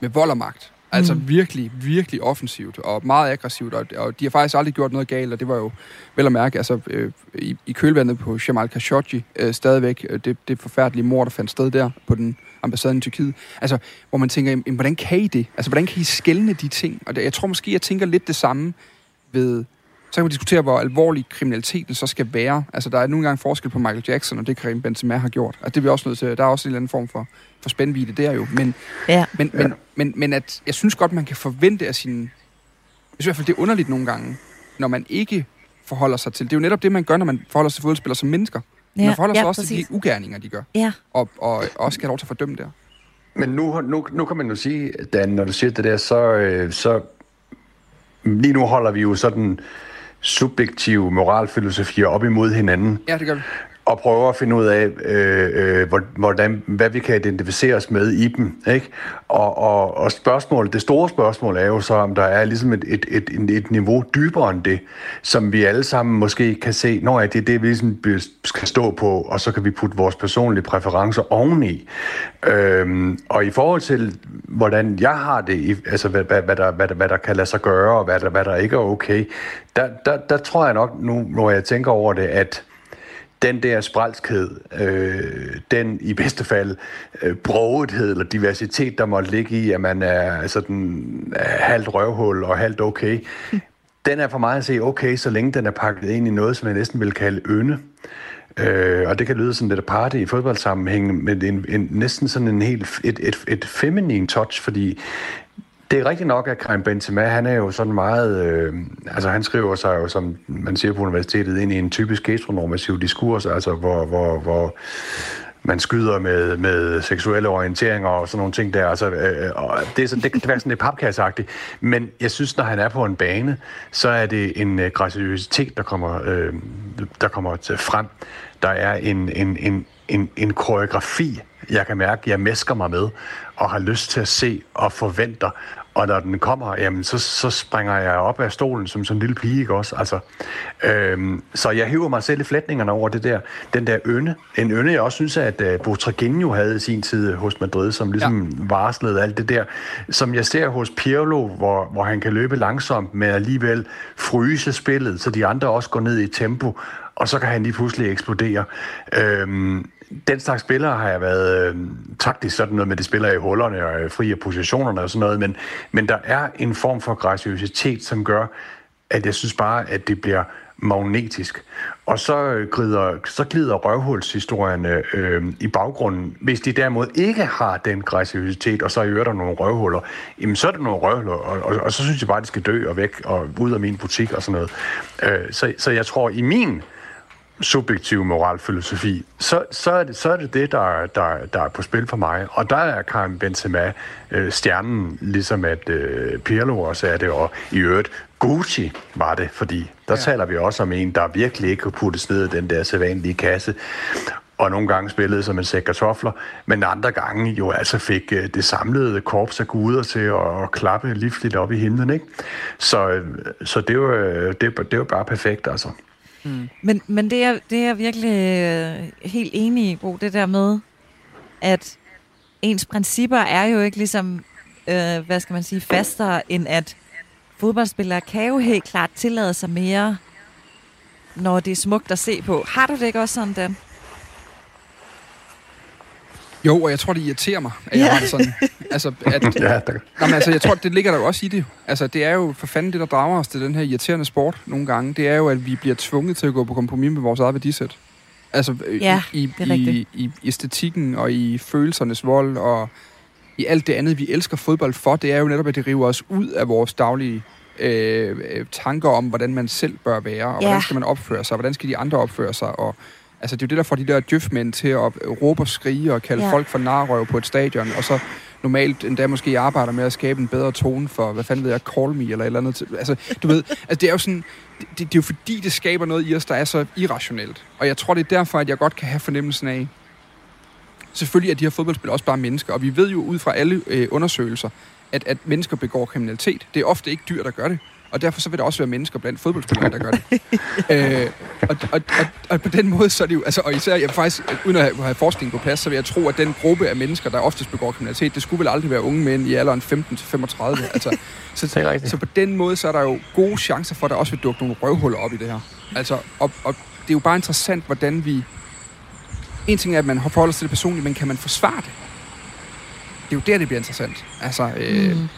[0.00, 0.72] med vold og magt.
[0.92, 1.28] Altså mm.
[1.28, 5.32] virkelig, virkelig offensivt og meget aggressivt, og, og de har faktisk aldrig gjort noget galt,
[5.32, 5.70] og det var jo
[6.16, 10.36] vel at mærke, altså øh, i, i kølvandet på Jamal Khashoggi øh, stadigvæk, øh, det,
[10.48, 13.34] det forfærdelige mord, der fandt sted der på den ambassaden i Tyrkiet.
[13.60, 13.78] Altså,
[14.10, 15.46] hvor man tænker, jamen, hvordan kan I det?
[15.56, 17.02] Altså, hvordan kan I skælne de ting?
[17.06, 18.74] Og det, jeg tror måske, jeg tænker lidt det samme
[19.32, 19.64] ved...
[20.10, 22.64] Så kan vi diskutere, hvor alvorlig kriminaliteten så skal være.
[22.72, 25.58] Altså, der er nogle gange forskel på Michael Jackson og det, Karim Benzema har gjort.
[25.62, 26.36] Altså, det er vi også nødt til.
[26.36, 27.26] Der er også en eller anden form for,
[27.60, 28.46] for spændvidde der jo.
[28.52, 28.74] Men,
[29.08, 29.24] ja.
[29.38, 32.20] men, men, men, men at, jeg synes godt, man kan forvente af sin...
[32.22, 32.28] Jeg
[33.18, 34.36] synes i hvert fald, det er underligt nogle gange,
[34.78, 35.44] når man ikke
[35.84, 36.46] forholder sig til...
[36.46, 38.60] Det er jo netop det, man gør, når man forholder sig til fodboldspillere som mennesker.
[38.98, 39.86] Ja, man forholder sig ja, også præcis.
[39.86, 40.62] til de ugerninger, de gør.
[40.74, 40.92] Ja.
[41.12, 42.70] Og, og også skal have lov til at fordømme det.
[43.34, 46.32] Men nu, nu, nu kan man jo sige, Dan, når du siger det der, så,
[46.32, 47.00] øh, så
[48.24, 49.60] lige nu holder vi jo sådan
[50.20, 52.98] subjektive moralfilosofier op imod hinanden.
[53.08, 53.40] Ja, det gør vi
[53.88, 58.10] og prøver at finde ud af, øh, øh, hvordan, hvad vi kan identificere os med
[58.10, 58.62] i dem.
[58.66, 58.90] Ikke?
[59.28, 62.84] Og, og, og spørgsmålet, det store spørgsmål er jo så, om der er ligesom et,
[62.88, 64.80] et, et, et niveau dybere end det,
[65.22, 67.98] som vi alle sammen måske kan se, når det er det, vi ligesom
[68.44, 71.88] skal stå på, og så kan vi putte vores personlige præferencer oveni.
[72.46, 76.88] Øhm, og i forhold til, hvordan jeg har det, altså hvad, hvad, hvad, der, hvad,
[76.88, 79.24] der, hvad der kan lade sig gøre, og hvad der, hvad der ikke er okay,
[79.76, 82.64] der, der, der tror jeg nok nu, når jeg tænker over det, at
[83.42, 86.76] den der spralskhed, øh, den i bedste fald
[87.22, 92.44] øh, brogethed eller diversitet, der måtte ligge i, at man er sådan øh, halvt røvhul
[92.44, 93.24] og halvt okay,
[94.06, 96.56] den er for mig at se okay, så længe den er pakket ind i noget,
[96.56, 97.78] som jeg næsten vil kalde ynde.
[98.58, 102.48] Øh, og det kan lyde sådan lidt aparte i fodboldsammenhæng, men en, en, næsten sådan
[102.48, 104.98] en helt, et, et, et feminin touch, fordi
[105.90, 108.74] det er rigtigt nok, at Karim Benzema, han er jo sådan meget, øh,
[109.06, 113.00] altså han skriver sig jo, som man siger på universitetet, ind i en typisk gastronormativ
[113.00, 114.76] diskurs, altså hvor, hvor, hvor
[115.62, 118.86] man skyder med, med seksuelle orienteringer og sådan nogle ting der.
[118.86, 121.48] Altså, øh, øh, og det, er sådan, det kan være sådan lidt papkasseagtigt.
[121.80, 123.56] Men jeg synes, når han er på en bane,
[123.92, 126.54] så er det en øh, graciøsitet, der kommer, øh,
[127.20, 128.06] der kommer til frem.
[128.62, 133.08] Der er en, en, en, en, en koreografi, jeg kan mærke, jeg mesker mig med,
[133.56, 135.50] og har lyst til at se og forventer.
[135.98, 139.20] Og når den kommer, jamen, så, så springer jeg op af stolen som sådan en
[139.20, 139.96] lille pige, ikke også?
[139.96, 140.18] Altså,
[140.84, 143.40] øhm, så jeg hiver mig selv i flætningerne over det der,
[143.74, 144.34] den der ønne.
[144.56, 148.12] En ønne, jeg også synes, at uh, Botraginho havde i sin tid hos Madrid, som
[148.12, 148.56] ligesom ja.
[148.58, 149.64] varslede alt det der,
[150.10, 155.20] som jeg ser hos Pirlo, hvor, hvor han kan løbe langsomt, men alligevel fryse spillet,
[155.20, 156.78] så de andre også går ned i tempo,
[157.14, 158.64] og så kan han lige pludselig eksplodere.
[159.18, 159.90] Øhm,
[160.28, 161.76] den slags spillere har jeg været øh,
[162.18, 165.20] taktisk sådan noget med, de spiller i hullerne og øh, fri af positionerne og sådan
[165.20, 165.56] noget, men,
[165.92, 168.46] men der er en form for graciøsitet, som gør,
[169.10, 170.44] at jeg synes bare, at det bliver
[170.76, 171.64] magnetisk.
[172.06, 176.36] Og så, øh, glider, så glider røvhulshistorierne øh, i baggrunden.
[176.40, 180.00] Hvis de derimod ikke har den graciøsitet, og så i der nogle røvhuller,
[180.40, 182.48] jamen så er det nogle røvhuller, og, og, og så synes jeg bare, at de
[182.48, 184.70] skal dø og væk og ud af min butik og sådan noget.
[185.22, 186.82] Øh, så, så jeg tror, i min
[187.60, 191.82] subjektiv moralfilosofi, så, så, er det, så er det det, der, der, der er på
[191.82, 192.46] spil for mig.
[192.50, 193.92] Og der er Karim Benzema
[194.30, 199.50] øh, stjernen, ligesom at øh, Pirlo også er det, og i øvrigt Gucci var det,
[199.52, 200.20] fordi der ja.
[200.20, 203.34] taler vi også om en, der virkelig ikke kunne puttes ned i den der sædvanlige
[203.34, 203.74] kasse,
[204.58, 206.32] og nogle gange spillede som en sæk kartofler,
[206.66, 210.70] men andre gange jo altså fik øh, det samlede korps af guder til at, at
[210.70, 212.24] klappe livligt op i himlen, ikke?
[212.78, 213.26] Så, øh,
[213.64, 214.14] så det, var,
[214.60, 215.88] det, det var bare perfekt, altså.
[216.44, 216.68] Mm.
[216.82, 220.46] Men, men det, er, det er jeg virkelig øh, helt enig i, Bo, det der
[220.46, 220.78] med,
[221.60, 221.98] at
[222.62, 224.44] ens principper er jo ikke ligesom,
[224.88, 226.96] øh, hvad skal man sige, fastere, end at
[227.58, 230.16] fodboldspillere kan jo helt klart tillade sig mere,
[231.36, 232.64] når det er smukt at se på.
[232.68, 233.76] Har du det ikke også sådan, Dan?
[236.64, 238.12] Jo, og jeg tror, det irriterer mig, at jeg ja.
[238.12, 238.52] har det sådan.
[238.90, 239.92] Altså, at, ja, der...
[240.20, 241.64] jamen, altså, jeg tror, det ligger der jo også i det.
[241.86, 244.56] Altså, det er jo for fanden det, der drager os til den her irriterende sport
[244.66, 245.14] nogle gange.
[245.14, 247.54] Det er jo, at vi bliver tvunget til at gå på kompromis med vores eget
[247.54, 247.96] værdisæt.
[248.52, 252.88] Altså, ja, i, i, i, i æstetikken og i følelsernes vold og
[253.58, 256.06] i alt det andet, vi elsker fodbold for, det er jo netop, at det river
[256.06, 257.42] os ud af vores daglige
[257.78, 260.66] øh, øh tanker om, hvordan man selv bør være, og ja.
[260.66, 262.96] hvordan skal man opføre sig, og hvordan skal de andre opføre sig, og
[263.40, 266.14] Altså, det er jo det, der får de der djøfmænd til at råbe og skrige
[266.14, 266.52] og kalde ja.
[266.52, 268.18] folk for narrøv på et stadion, og så
[268.62, 271.80] normalt endda måske arbejder med at skabe en bedre tone for, hvad fanden ved jeg,
[271.94, 272.82] call me eller et eller andet.
[272.98, 274.44] Altså, du ved, altså, det er jo sådan,
[274.80, 277.64] det, det, er jo fordi, det skaber noget i os, der er så irrationelt.
[277.78, 279.88] Og jeg tror, det er derfor, at jeg godt kan have fornemmelsen af,
[281.12, 283.80] selvfølgelig er de her fodboldspillere også bare mennesker, og vi ved jo ud fra alle
[283.86, 284.68] øh, undersøgelser,
[285.12, 286.66] at, at mennesker begår kriminalitet.
[286.74, 287.78] Det er ofte ikke dyr, der gør det
[288.10, 290.40] og derfor så vil der også være mennesker blandt fodboldspillere, der gør det.
[291.24, 291.30] øh,
[291.62, 294.10] og, og, og, og på den måde, så er det jo, altså, og især, jeg
[294.10, 296.88] faktisk, uden at have, have forskning på plads, så vil jeg tro, at den gruppe
[296.88, 299.82] af mennesker, der oftest begår kriminalitet, det skulle vel aldrig være unge mænd i alderen
[299.82, 300.64] 15-35.
[300.98, 301.16] Altså,
[301.54, 304.16] så, så, så på den måde, så er der jo gode chancer for, at der
[304.16, 305.60] også vil dukke nogle røvhuller op i det her.
[305.96, 308.44] Altså, og, og det er jo bare interessant, hvordan vi...
[309.66, 311.90] En ting er, at man forholder sig til det personligt, men kan man forsvare det?
[313.30, 314.24] Det er jo der, det bliver interessant.
[314.42, 315.28] Altså, øh, mm.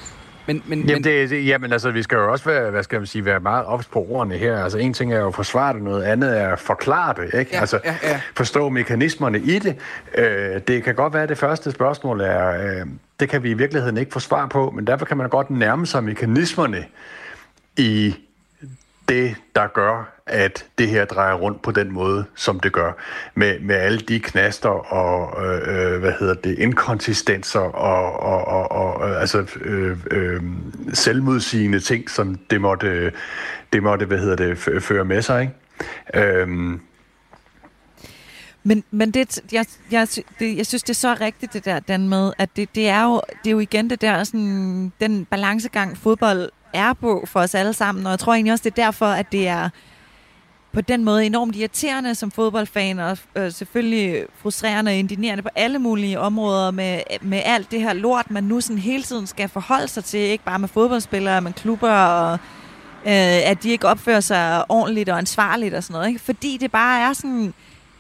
[0.47, 3.07] Men, men, jamen, det, det, jamen, altså, vi skal jo også være, hvad skal man
[3.07, 4.63] sige, være meget ops på ordene her.
[4.65, 7.51] Altså, en ting er jo at forsvare det, noget andet er at forklare det, ikke?
[7.53, 8.21] Ja, altså, ja, ja.
[8.37, 9.77] forstå mekanismerne i det.
[10.15, 12.87] Øh, det kan godt være, at det første spørgsmål er, øh,
[13.21, 15.87] det kan vi i virkeligheden ikke få svar på, men derfor kan man godt nærme
[15.87, 16.85] sig mekanismerne
[17.77, 18.15] i
[19.11, 22.93] det, der gør, at det her drejer rundt på den måde, som det gør,
[23.35, 28.73] med, med alle de knaster og, øh, øh hvad hedder det, inkonsistenser og, og, og,
[28.73, 30.43] og øh, altså øh, øh,
[30.93, 33.13] selvmodsigende ting, som det måtte,
[33.73, 36.29] det måtte hvad hedder det, føre med sig, ikke?
[36.29, 36.81] Øhm,
[38.63, 42.09] men, men det, jeg, jeg, det, jeg synes, det er så rigtigt, det der, den
[42.09, 45.97] med, at det, det, er jo, det er jo igen det der, sådan, den balancegang,
[45.97, 49.07] fodbold er på for os alle sammen, og jeg tror egentlig også, det er derfor,
[49.07, 49.69] at det er
[50.73, 55.79] på den måde enormt irriterende som fodboldfan, og øh, selvfølgelig frustrerende og indignerende på alle
[55.79, 59.89] mulige områder med, med alt det her lort, man nu sådan hele tiden skal forholde
[59.89, 62.33] sig til, ikke bare med fodboldspillere, men klubber, og
[63.07, 66.09] øh, at de ikke opfører sig ordentligt og ansvarligt og sådan noget.
[66.09, 66.21] Ikke?
[66.21, 67.55] Fordi det bare er sådan,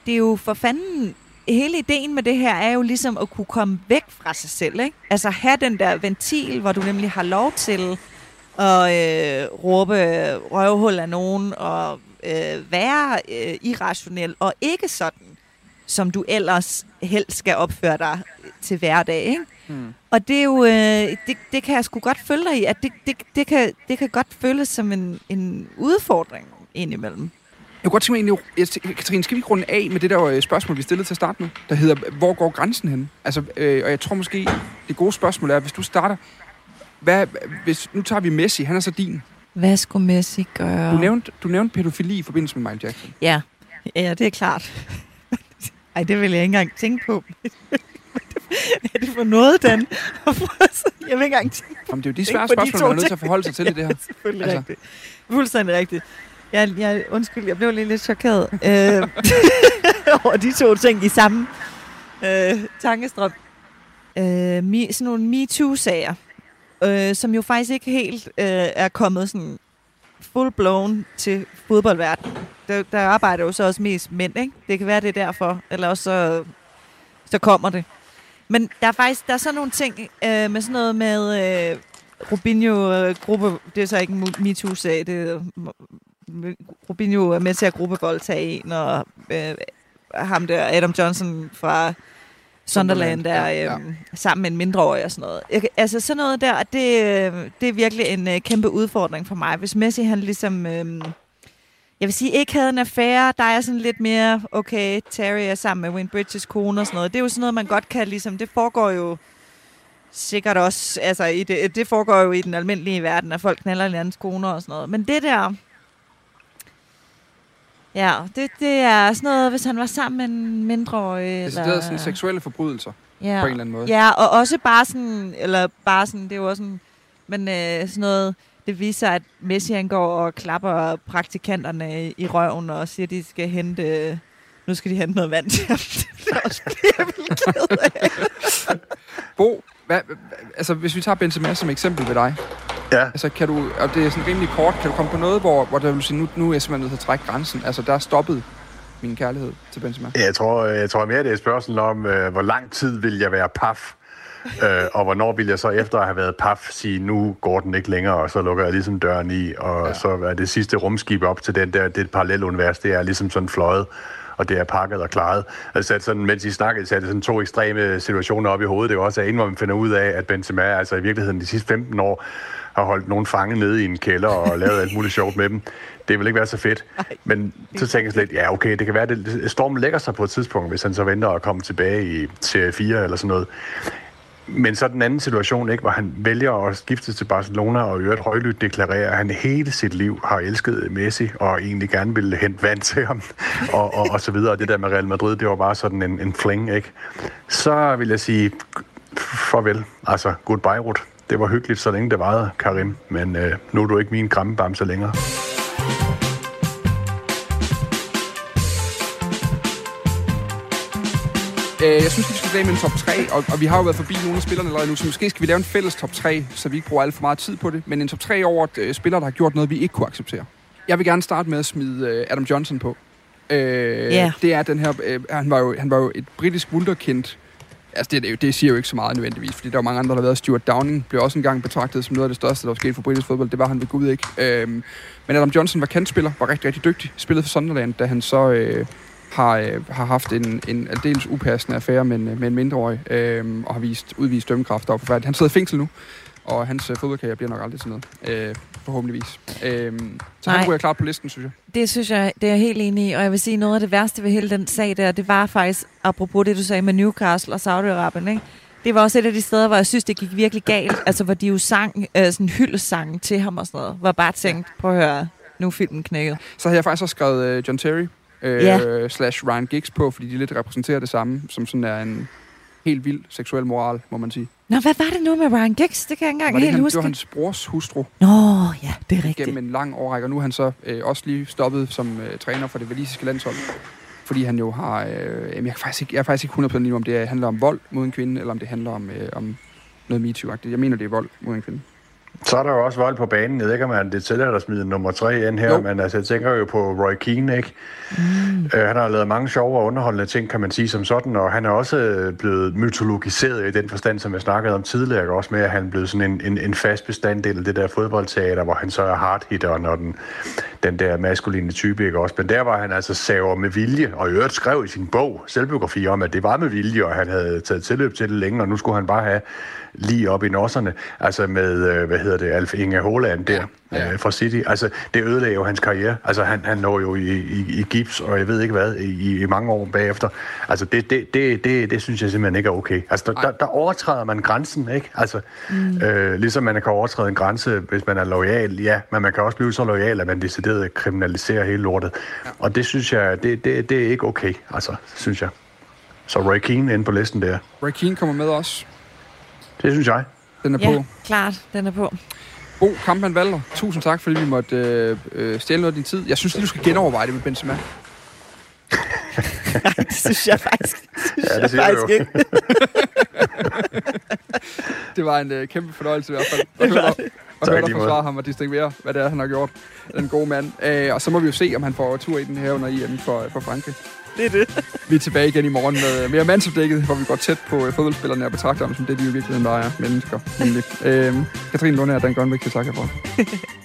[0.06, 1.14] det er jo for fanden
[1.48, 4.80] hele ideen med det her er jo ligesom at kunne komme væk fra sig selv.
[4.80, 4.96] Ikke?
[5.10, 7.98] Altså have den der ventil, hvor du nemlig har lov til
[8.60, 9.94] at øh, råbe
[10.50, 15.26] røvhul af nogen, og øh, være øh, irrationel, og ikke sådan,
[15.86, 18.20] som du ellers helst skal opføre dig
[18.62, 19.44] til hverdag, ikke?
[19.66, 19.94] Hmm.
[20.10, 22.76] Og det er jo, øh, det, det kan jeg sgu godt følge dig i, at
[22.82, 27.30] det, det, det, kan, det kan godt føles som en, en udfordring indimellem.
[27.82, 30.42] Jeg kunne godt tænke mig egentlig, Katrine, skal vi runde af med det der øh,
[30.42, 33.10] spørgsmål, vi stillede til at starte med, der hedder, hvor går grænsen hen?
[33.24, 34.48] Altså, øh, og jeg tror måske,
[34.88, 36.16] det gode spørgsmål er, hvis du starter,
[37.00, 37.26] hvad,
[37.64, 39.22] hvis, nu tager vi Messi, han er så din.
[39.52, 40.92] Hvad skulle Messi gøre?
[40.92, 43.14] Du nævnte, du nævnte pædofili i forbindelse med Michael Jackson.
[43.22, 43.40] Ja,
[43.96, 44.72] ja det er klart.
[45.96, 47.24] Ej, det vil jeg ikke engang tænke på.
[48.80, 49.80] Hvad er det for noget, Dan?
[51.08, 52.86] jeg vil ikke engang tænke Jamen, det er jo de svære på de spørgsmål, to
[52.86, 53.94] man er nødt til at forholde sig til i det her.
[54.00, 54.58] Selvfølgelig Altså.
[54.58, 54.80] rigtigt.
[55.30, 56.04] Fuldstændig rigtigt.
[56.52, 59.08] Jeg, jeg, undskyld, jeg blev lige lidt chokeret øh,
[60.24, 61.46] over de to ting i samme
[62.24, 63.32] øh, tankestrøm.
[64.18, 64.24] Øh,
[64.64, 66.14] me, sådan nogle MeToo-sager,
[66.82, 68.44] øh, som jo faktisk ikke helt øh,
[68.76, 69.58] er kommet sådan
[70.20, 72.38] full-blown til fodboldverdenen.
[72.68, 74.52] Der, der arbejder jo så også mest mænd, ikke?
[74.68, 75.60] Det kan være, det er derfor.
[75.70, 76.44] Eller også så,
[77.24, 77.84] så kommer det.
[78.48, 81.20] Men der er faktisk der er sådan nogle ting øh, med sådan noget med
[81.72, 81.76] øh,
[82.32, 83.46] Rubinho-gruppe.
[83.46, 85.06] Øh, det er så ikke en MeToo-sag.
[85.06, 85.40] Det er,
[86.90, 89.54] Rubinho er med til at gruppevoldtage en, og øh,
[90.14, 91.92] ham der, Adam Johnson fra
[92.70, 93.78] Sunderland, der ja, ja.
[94.14, 95.42] sammen med en mindreårig og sådan noget.
[95.50, 99.34] Jeg, altså sådan noget der, det, øh, det er virkelig en øh, kæmpe udfordring for
[99.34, 99.56] mig.
[99.56, 100.66] Hvis Messi han ligesom...
[100.66, 101.02] Øh,
[102.00, 105.54] jeg vil sige, ikke havde en affære, der er sådan lidt mere, okay, Terry er
[105.54, 107.12] sammen med Wayne Bridges kone og sådan noget.
[107.12, 109.16] Det er jo sådan noget, man godt kan ligesom, det foregår jo
[110.10, 113.84] sikkert også, altså i det, det foregår jo i den almindelige verden, at folk knaller
[113.84, 114.90] hinandens koner og sådan noget.
[114.90, 115.54] Men det der,
[117.94, 121.46] ja, det, det er sådan noget, hvis han var sammen med en mindreårig.
[121.46, 123.40] Det er eller, sådan seksuelle forbrydelser ja.
[123.40, 123.86] på en eller anden måde.
[123.86, 126.80] Ja, og også bare sådan, eller bare sådan, det er jo også sådan,
[127.26, 128.34] men øh, sådan noget,
[128.66, 133.24] det viser, at Messi han går og klapper praktikanterne i, røven og siger, at de
[133.24, 134.20] skal hente,
[134.66, 135.78] nu skal de hente noget vand til ham.
[136.24, 137.06] Det er også bliver
[138.00, 138.78] jeg.
[139.36, 140.00] Bo, hvad,
[140.56, 142.34] altså hvis vi tager Benzema som eksempel ved dig,
[142.92, 145.40] Ja, altså kan du, og det er sådan rimelig kort, kan du komme på noget,
[145.40, 147.62] hvor, hvor der vil sige, nu, nu er jeg simpelthen nødt til at trække grænsen.
[147.66, 148.42] Altså der er stoppet
[149.00, 150.10] min kærlighed til Benzema.
[150.16, 153.18] jeg tror, jeg tror mere, det er et spørgsmål om, øh, hvor lang tid vil
[153.18, 153.94] jeg være paf,
[154.62, 157.74] øh, og hvornår vil jeg så efter at have været paf sige, nu går den
[157.74, 159.88] ikke længere, og så lukker jeg ligesom døren i, og Ja.
[159.88, 159.94] ja.
[159.94, 163.48] så er det sidste rumskib op til den der, det parallelunivers, det er ligesom sådan
[163.48, 163.86] fløjet,
[164.40, 165.44] og det er pakket og klaret.
[165.74, 168.64] Altså at sådan, mens I snakkede, så er det sådan to ekstreme situationer op i
[168.64, 168.90] hovedet.
[168.90, 171.46] Det er også en, hvor man finder ud af, at Benzema altså i virkeligheden de
[171.46, 172.24] sidste 15 år
[172.72, 175.62] har holdt nogen fange nede i en kælder og lavet alt muligt sjovt med dem.
[176.08, 176.84] Det vil ikke være så fedt.
[177.24, 179.08] Men så tænker jeg slet, ja okay, det kan være,
[179.44, 182.26] at stormen lægger sig på et tidspunkt, hvis han så venter og kommer tilbage i
[182.40, 183.46] serie 4 eller sådan noget.
[184.56, 188.20] Men så den anden situation, ikke, hvor han vælger at skifte til Barcelona og øvrigt
[188.20, 192.62] højlydt deklarerer, at han hele sit liv har elsket Messi og egentlig gerne ville hente
[192.62, 193.22] vand til ham
[193.72, 194.52] og, og, og så videre.
[194.52, 196.92] Og det der med Real Madrid, det var bare sådan en, en fling, ikke?
[197.48, 198.50] Så vil jeg sige
[199.16, 199.84] farvel.
[200.06, 201.02] Altså, goodbye, Ruth.
[201.30, 202.96] Det var hyggeligt, så længe det varede, Karim.
[203.08, 205.12] Men øh, nu er du ikke min krammebamse længere.
[211.84, 213.82] Øh, jeg synes, vi skal lave med en top 3, og, og vi har jo
[213.82, 216.12] været forbi nogle af spillerne allerede nu, så måske skal vi lave en fælles top
[216.12, 217.82] 3, så vi ikke bruger alt for meget tid på det.
[217.86, 220.44] Men en top 3 over øh, spillere, der har gjort noget, vi ikke kunne acceptere.
[220.88, 222.96] Jeg vil gerne starte med at smide øh, Adam Johnson på.
[223.50, 224.32] Øh, Ja.
[224.42, 224.92] Det er den her...
[225.04, 227.24] Øh, han, var jo, han var jo et britisk wunderkind.
[227.92, 229.82] Altså, det, er det, det siger jo ikke så meget nødvendigvis, fordi der er jo
[229.82, 230.38] mange andre, der har været.
[230.38, 233.02] Stuart Downing blev også engang betragtet som noget af det største, der var sket for
[233.02, 233.50] britisk fodbold.
[233.50, 234.26] Det var han ved Gud ikke.
[234.38, 234.82] Øhm,
[235.26, 237.12] men Adam Johnson var kantspiller, var rigtig, rigtig dygtig.
[237.16, 238.86] Spillede for Sunderland, da han så øh,
[239.30, 243.62] har, øh, har haft en, en aldeles upassende affære med en, med en mindreårig, øh,
[243.66, 245.24] og har vist, udvist dømmekraft og forfærdeligt.
[245.24, 245.88] Han sidder i fængsel nu,
[246.44, 248.06] og hans øh, fodboldkarriere bliver nok aldrig til noget.
[248.28, 249.40] Øh, forhåbentligvis.
[249.64, 249.92] Øh,
[250.40, 250.68] så han Nej.
[250.68, 251.74] ryger klart på listen, synes jeg.
[251.74, 253.80] Det synes jeg, det er jeg helt enig i, og jeg vil sige, noget af
[253.80, 256.92] det værste ved hele den sag der, det var faktisk, apropos det, du sagde med
[256.92, 258.40] Newcastle og Saudi-Arabien, ikke?
[258.84, 260.96] Det var også et af de steder, hvor jeg synes, det gik virkelig galt.
[261.06, 263.96] Altså, hvor de jo sang øh, sådan hyldesang til ham og sådan noget.
[263.98, 266.38] Hvor jeg bare tænkt, prøv at høre, nu filmen knækket.
[266.58, 268.06] Så har jeg faktisk også skrevet øh, John Terry
[268.42, 269.08] øh, Ja.
[269.08, 272.28] slash Ryan Giggs på, fordi de lidt repræsenterer det samme, som sådan er en
[272.84, 274.48] helt vild seksuel moral, må man sige.
[274.68, 276.06] Nå, hvad var det nu med Ryan Giggs?
[276.06, 276.96] Det kan jeg ikke engang det, helt han, det huske.
[276.96, 278.26] var hans brors hustru Nå,
[278.82, 279.36] ja, det er rigtigt.
[279.36, 282.38] gennem en lang årrække, og nu er han så øh, også lige stoppet som øh,
[282.38, 283.54] træner for det valisiske landshold.
[284.24, 285.04] Fordi han jo har...
[285.04, 285.10] Øh,
[285.52, 287.60] jamen, jeg, er faktisk ikke, jeg er faktisk ikke 100% enig om det handler om
[287.60, 289.56] vold mod en kvinde, eller om det handler om, øh, om
[290.08, 290.70] noget MeToo-agtigt.
[290.70, 291.80] Jeg mener, det er vold mod en kvinde.
[292.46, 293.58] Så er der jo også vold på banen.
[293.60, 295.80] Jeg ved ikke, om han det tillader at smide nummer tre ind her, Jo.
[295.80, 297.74] men altså, jeg tænker jo på Roy Keane, ikke?
[298.10, 298.70] Mm.
[298.74, 301.52] Uh, han har lavet mange sjove og underholdende ting, kan man sige som sådan, og
[301.52, 305.48] han er også øh, blevet mytologiseret i den forstand, som jeg snakkede om tidligere, også
[305.52, 308.64] med, at han er blevet sådan en, en, en fast bestanddel af det der fodboldteater,
[308.64, 310.16] hvor han så er hardhitteren og den,
[310.82, 312.34] den der maskuline type, ikke også?
[312.38, 315.44] Men der var han altså saver med vilje, og i øvrigt skrev i sin bog,
[315.46, 318.60] selvbiografi om, at det var med vilje, og han havde taget tilløb til det længe,
[318.60, 319.40] og nu skulle han bare have
[319.94, 323.64] lige op i nosserne, altså med, øh, hvad hedder det, Alf Inge Holland der ja,
[323.92, 324.12] ja.
[324.12, 324.60] Øh, fra City.
[324.66, 326.16] Altså, det ødelagde jo hans karriere.
[326.24, 329.42] Altså, han, han lå jo i, i, i gips, og jeg ved ikke hvad, i,
[329.42, 330.28] i mange år bagefter.
[330.68, 333.02] Altså, det, det, det, det, det synes jeg simpelthen ikke er okay.
[333.10, 335.10] Altså, der, der, der overtræder man grænsen, ikke?
[335.14, 336.02] Altså, mm.
[336.02, 339.42] øh, ligesom man kan overtræde en grænse, hvis man er lojal, ja, men man kan
[339.42, 342.10] også blive så lojal, at man decideret kriminaliserer hele lortet.
[342.44, 342.50] Ja.
[342.58, 345.48] Og det synes jeg, det, det, det er ikke okay, altså, synes jeg.
[346.26, 347.58] Så Roy Keane inde på listen der.
[347.82, 348.84] Roy Keane kommer med også.
[349.82, 350.24] Det synes jeg.
[350.62, 351.04] Den er Ja, på.
[351.24, 352.14] klart, den er på.
[352.80, 356.24] Bo Kampmann Valder, tusind tak, fordi vi måtte øh, øh, stjæle noget af din tid.
[356.28, 357.76] Jeg synes lige, du skal genoverveje det med Benzema.
[359.84, 362.26] Nej, det synes jeg faktisk, synes Ja, det jeg faktisk ikke.
[365.16, 366.60] Det var en øh, kæmpe fornøjelse i hvert fald.
[366.78, 367.30] At Det høre, dig- det.
[367.62, 369.70] at høre dig forsvare ham og distinguere, hvad det er, han har gjort.
[370.16, 370.72] Den gode mand.
[370.82, 372.88] Øh, og så må vi jo se, om han får tur i den her under
[372.88, 373.94] EM for, for Frankrig.
[374.40, 374.84] Det er det.
[375.08, 377.92] Vi er tilbage igen i morgen med mere mandsopdækket, hvor vi går tæt på øh,
[377.92, 380.38] fodboldspillerne og betragter dem som det, de i virkeligheden bare er, mennesker.
[380.58, 380.82] Nemlig.
[381.04, 381.34] Øh,
[381.70, 383.10] Katrine Lunde og Dan Grønbæk, tak herfor.